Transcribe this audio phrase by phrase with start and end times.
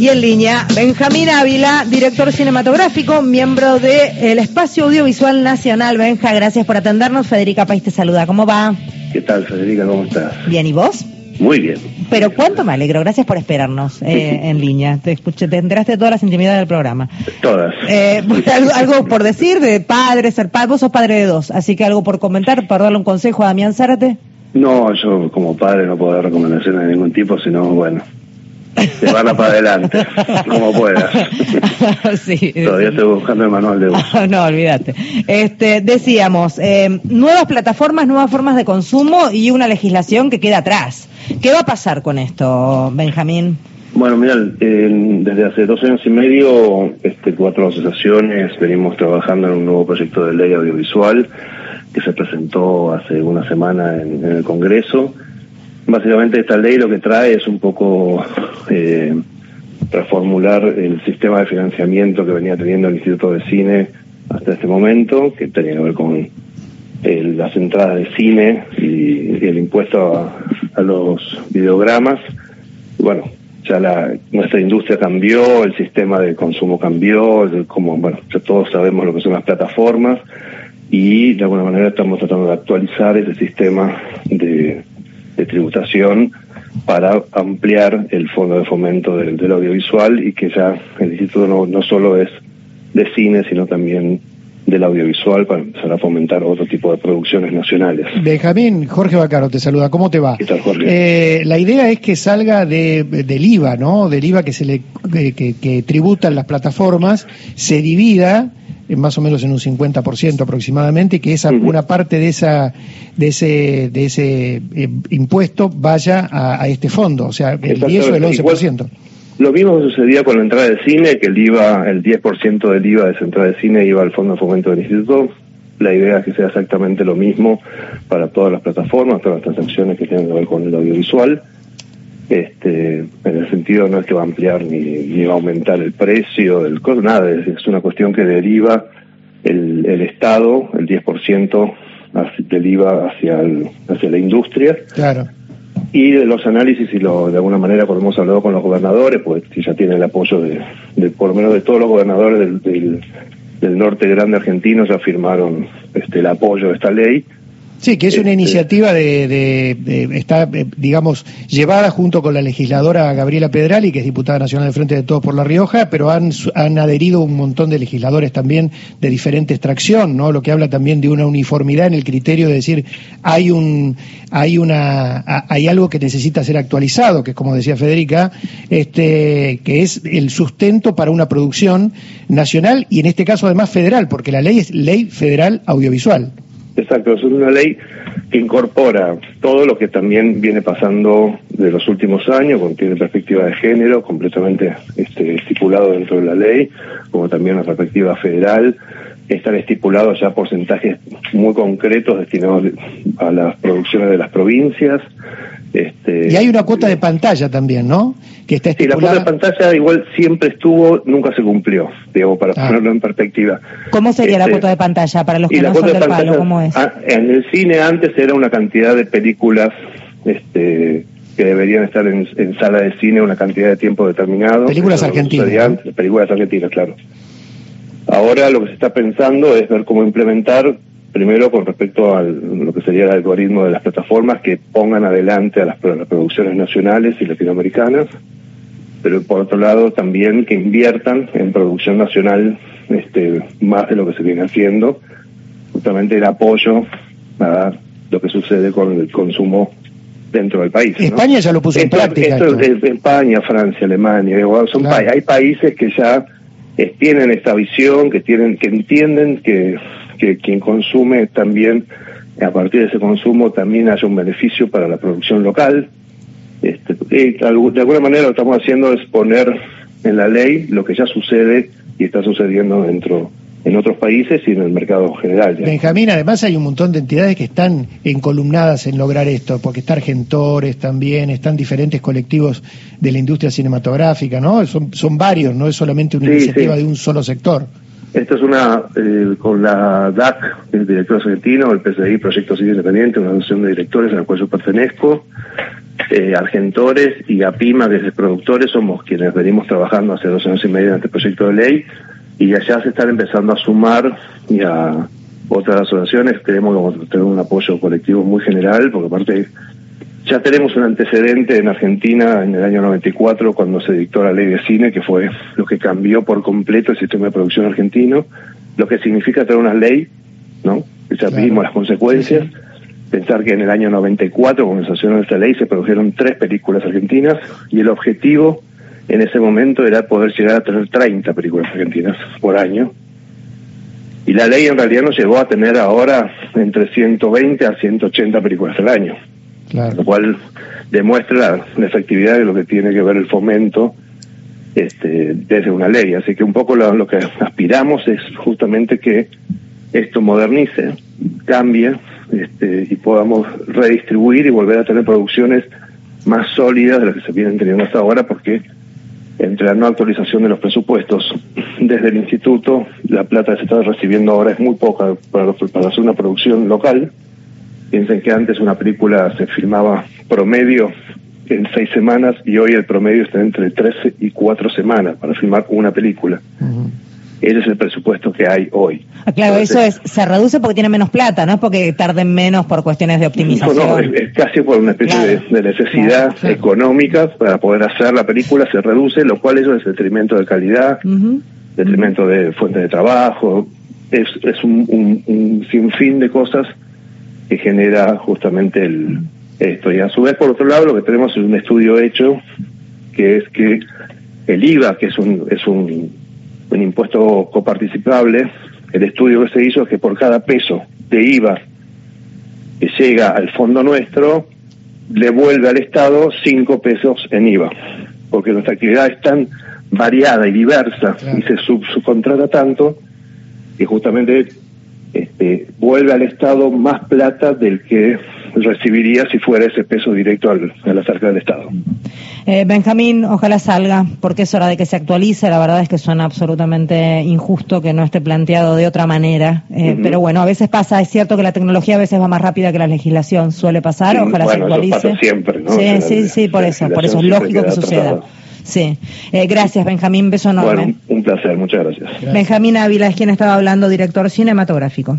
[0.00, 5.98] Y en línea, Benjamín Ávila, director cinematográfico, miembro del Espacio Audiovisual Nacional.
[5.98, 7.26] Benja, gracias por atendernos.
[7.26, 8.26] Federica País te saluda.
[8.26, 8.74] ¿Cómo va?
[9.12, 9.84] ¿Qué tal, Federica?
[9.84, 10.46] ¿Cómo estás?
[10.46, 11.04] Bien, ¿y vos?
[11.38, 11.76] Muy bien.
[12.08, 14.96] Pero cuánto me alegro, gracias por esperarnos eh, en línea.
[14.96, 17.10] Te escuché, te enteraste de todas las intimidades del programa.
[17.42, 17.74] Todas.
[17.86, 18.22] Eh,
[18.54, 21.84] ¿algo, algo, por decir de padre, ser padre, vos sos padre de dos, así que
[21.84, 24.16] algo por comentar, para darle un consejo a Damián Zárate.
[24.54, 28.02] No, yo como padre no puedo dar recomendaciones de ningún tipo, sino, bueno,
[29.00, 30.06] llevarla para adelante,
[30.48, 31.10] como puedas.
[32.24, 34.26] sí, Todavía estoy buscando el manual de uso.
[34.28, 34.94] no, olvídate.
[35.26, 41.08] Este, decíamos, eh, nuevas plataformas, nuevas formas de consumo y una legislación que queda atrás.
[41.40, 43.58] ¿Qué va a pasar con esto, Benjamín?
[43.92, 49.64] Bueno, mira, desde hace dos años y medio, este, cuatro asociaciones venimos trabajando en un
[49.66, 51.28] nuevo proyecto de ley audiovisual
[51.92, 55.12] que se presentó hace una semana en, en el Congreso.
[55.90, 58.24] Básicamente esta ley lo que trae es un poco
[58.70, 59.12] eh,
[59.90, 63.88] reformular el sistema de financiamiento que venía teniendo el Instituto de Cine
[64.28, 66.30] hasta este momento, que tenía que ver con
[67.02, 70.30] el, las entradas de cine y, el impuesto
[70.76, 72.20] a, los videogramas.
[72.98, 73.24] Bueno,
[73.64, 79.04] ya la, nuestra industria cambió, el sistema de consumo cambió, como bueno, ya todos sabemos
[79.04, 80.20] lo que son las plataformas
[80.90, 84.82] y de alguna manera estamos tratando de actualizar ese sistema de,
[85.40, 86.32] de tributación
[86.84, 91.66] para ampliar el fondo de fomento del, del, audiovisual y que ya el instituto no,
[91.66, 92.28] no solo es
[92.94, 94.20] de cine, sino también
[94.66, 98.06] del audiovisual para empezar a fomentar otro tipo de producciones nacionales.
[98.22, 100.36] Benjamín, Jorge Bacaro te saluda, ¿cómo te va?
[100.36, 100.84] ¿Qué tal, Jorge?
[100.86, 104.08] Eh, la idea es que salga de, del IVA, ¿no?
[104.08, 108.52] Del IVA que se le que, que tributan las plataformas, se divida
[108.96, 112.72] más o menos en un 50% aproximadamente, que esa, una parte de esa
[113.16, 118.10] de ese de ese eh, impuesto vaya a, a, este fondo, o sea, el 10
[118.10, 118.38] o el 11%.
[118.38, 118.90] Igual,
[119.40, 123.06] lo mismo sucedía con la entrada de cine, que el IVA, el 10% del IVA
[123.06, 125.30] de esa entrada de cine iba al Fondo de Fomento del Instituto.
[125.78, 127.58] La idea es que sea exactamente lo mismo
[128.06, 131.42] para todas las plataformas, todas las transacciones que tengan que ver con el audiovisual.
[132.30, 135.80] Este, en el sentido no es que va a ampliar ni, ni va a aumentar
[135.80, 138.86] el precio del costo, nada, es, es, una cuestión que deriva
[139.42, 141.74] el, el Estado, el 10%
[142.38, 144.78] del IVA hacia, el, hacia la industria.
[144.94, 145.26] Claro.
[145.92, 149.20] Y de los análisis, y lo, de alguna manera, cuando hemos hablado con los gobernadores,
[149.24, 150.60] pues si ya tienen el apoyo de,
[150.94, 153.00] de, por lo menos de todos los gobernadores del, del,
[153.60, 157.24] del norte grande argentino, ya firmaron este, el apoyo de esta ley.
[157.80, 158.42] Sí, que es una este...
[158.42, 164.04] iniciativa de, de, de, está, digamos, llevada junto con la legisladora Gabriela Pedrali, que es
[164.04, 167.70] diputada nacional del Frente de Todos por La Rioja, pero han, han adherido un montón
[167.70, 168.70] de legisladores también
[169.00, 170.30] de diferente extracción, ¿no?
[170.30, 172.84] Lo que habla también de una uniformidad en el criterio de decir,
[173.22, 173.96] hay un,
[174.30, 178.30] hay una, hay algo que necesita ser actualizado, que es como decía Federica,
[178.68, 181.94] este, que es el sustento para una producción
[182.28, 186.32] nacional y en este caso además federal, porque la ley es ley federal audiovisual.
[186.80, 187.76] Exacto, es una ley
[188.30, 193.54] que incorpora todo lo que también viene pasando de los últimos años, contiene perspectiva de
[193.54, 196.70] género completamente este, estipulado dentro de la ley,
[197.10, 198.76] como también la perspectiva federal.
[199.28, 200.98] Están estipulados ya porcentajes
[201.32, 202.64] muy concretos destinados
[203.18, 205.02] a las producciones de las provincias.
[205.72, 208.16] Este, y hay una cuota de pantalla también, ¿no?
[208.46, 209.00] Que está estipulada...
[209.00, 212.66] Sí, la cuota de pantalla igual siempre estuvo, nunca se cumplió, digamos, para ah.
[212.66, 213.60] ponerlo en perspectiva.
[213.90, 216.38] ¿Cómo sería este, la cuota de pantalla para los que no son del pantalla, palo?
[216.38, 216.76] ¿Cómo es?
[216.76, 219.70] Ah, en el cine antes era una cantidad de películas
[220.24, 224.66] este, que deberían estar en, en, sala de cine una cantidad de tiempo determinado.
[224.66, 225.78] Películas argentinas.
[225.94, 226.96] Películas argentinas, claro.
[228.08, 230.76] Ahora lo que se está pensando es ver cómo implementar
[231.12, 235.60] primero con respecto a lo que sería el algoritmo de las plataformas que pongan adelante
[235.60, 238.06] a las, a las, producciones nacionales y latinoamericanas,
[239.02, 244.14] pero por otro lado también que inviertan en producción nacional este, más de lo que
[244.14, 245.00] se viene haciendo,
[245.72, 246.84] justamente el apoyo
[247.40, 247.72] a
[248.10, 249.72] lo que sucede con el consumo
[250.32, 250.94] dentro del país.
[250.98, 251.40] España ¿no?
[251.40, 252.36] ya lo puso esto, en práctica.
[252.36, 252.86] Esto, esto.
[252.86, 254.40] Es España, Francia, Alemania,
[254.70, 255.06] son claro.
[255.06, 256.24] pa hay países que ya
[256.76, 259.76] eh, tienen esta visión, que tienen, que entienden que
[260.20, 261.86] que quien consume también,
[262.40, 265.88] a partir de ese consumo, también haya un beneficio para la producción local.
[266.62, 269.50] Este, de alguna manera lo que estamos haciendo es poner
[270.04, 273.30] en la ley lo que ya sucede y está sucediendo dentro
[273.64, 275.58] en otros países y en el mercado general.
[275.58, 275.66] ¿ya?
[275.66, 279.94] Benjamín, además hay un montón de entidades que están encolumnadas en lograr esto, porque está
[279.94, 282.62] Argentores también, están diferentes colectivos
[282.98, 284.64] de la industria cinematográfica, ¿no?
[284.66, 286.82] Son, son varios, no es solamente una sí, iniciativa sí.
[286.82, 287.66] de un solo sector.
[288.12, 293.20] Esto es una, eh, con la DAC, el director argentino, el PSI, Proyecto Civil Independiente,
[293.20, 295.26] una asociación de directores a la cual yo pertenezco,
[296.10, 300.88] eh, Argentores y APIMA, desde productores, somos quienes venimos trabajando hace dos años y medio
[300.88, 301.84] en este proyecto de ley,
[302.38, 304.18] y allá se están empezando a sumar
[304.48, 305.06] y a
[305.48, 309.48] otras asociaciones, creemos que tener un apoyo colectivo muy general, porque aparte
[310.24, 314.46] ya tenemos un antecedente en Argentina en el año 94 cuando se dictó la ley
[314.46, 318.26] de cine, que fue lo que cambió por completo el sistema de producción argentino,
[318.76, 320.08] lo que significa tener una ley,
[320.62, 320.84] ¿no?
[321.10, 322.46] Ya vimos las consecuencias.
[323.10, 326.36] Pensar que en el año 94, con la sanción de esta ley, se produjeron tres
[326.36, 327.38] películas argentinas
[327.70, 328.62] y el objetivo
[329.08, 332.92] en ese momento era poder llegar a tener 30 películas argentinas por año.
[334.26, 338.78] Y la ley en realidad nos llevó a tener ahora entre 120 a 180 películas
[338.78, 339.29] al año
[339.72, 340.36] lo cual
[340.90, 343.94] demuestra la, efectividad de lo que tiene que ver el fomento
[344.74, 346.14] este, desde una ley.
[346.14, 349.28] Así que un poco lo, que aspiramos es justamente que
[349.92, 350.94] esto modernice,
[351.44, 351.94] cambie
[352.32, 355.64] este, y podamos redistribuir y volver a tener producciones
[356.26, 358.62] más sólidas de las que se vienen teniendo hasta ahora, porque
[359.38, 361.32] entre la no actualización de los presupuestos
[361.80, 365.88] desde el instituto, la plata que se está recibiendo ahora es muy poca para, para
[365.88, 367.10] hacer una producción local
[367.90, 370.92] Piensen que antes una película se filmaba promedio
[371.48, 375.66] en seis semanas y hoy el promedio está entre 13 y cuatro semanas para filmar
[375.68, 376.40] una película.
[377.40, 379.06] Ese es el presupuesto que hay hoy.
[379.24, 382.66] Ah, claro, eso es, se reduce porque tiene menos plata, no es porque tarden menos
[382.66, 383.76] por cuestiones de optimización.
[383.76, 388.80] No, es, casi por una especie de, necesidad económica para poder hacer la película, se
[388.80, 391.00] reduce, lo cual eso es detrimento de calidad,
[391.76, 393.66] detrimento de fuente de trabajo,
[394.10, 396.66] es, es un, un, un sinfín de cosas
[397.50, 399.18] que genera justamente el,
[399.58, 399.92] esto.
[399.92, 402.40] Y a su vez, por otro lado, lo que tenemos es un estudio hecho,
[403.12, 403.80] que es que
[404.46, 406.12] el IVA, que es un, es un,
[406.70, 408.48] un impuesto coparticipable,
[408.92, 411.60] el estudio que se hizo es que por cada peso de IVA
[412.78, 414.46] que llega al fondo nuestro,
[415.12, 417.70] le vuelve al Estado cinco pesos en IVA,
[418.30, 419.48] porque nuestra actividad es tan
[419.90, 422.96] variada y diversa y se subcontrata tanto
[423.76, 424.46] que justamente
[425.40, 428.18] este, vuelve al Estado más plata del que
[428.54, 431.70] recibiría si fuera ese peso directo al, a la cerca del Estado.
[432.46, 435.48] Eh, Benjamín, ojalá salga, porque es hora de que se actualice.
[435.48, 439.64] La verdad es que suena absolutamente injusto que no esté planteado de otra manera.
[439.70, 442.42] Eh, pero bueno, a veces pasa, es cierto que la tecnología a veces va más
[442.42, 444.18] rápida que la legislación, suele pasar.
[444.18, 445.16] ojalá se actualice.
[445.20, 445.70] siempre, ¿no?
[445.70, 448.20] Sí, sí, sí, por eso, por eso es lógico que suceda.
[448.62, 448.98] Sí,
[449.32, 450.74] eh, gracias Benjamín, beso enorme.
[450.74, 452.32] Bueno, un placer, muchas gracias.
[452.32, 455.18] Benjamín Ávila es quien estaba hablando, director cinematográfico.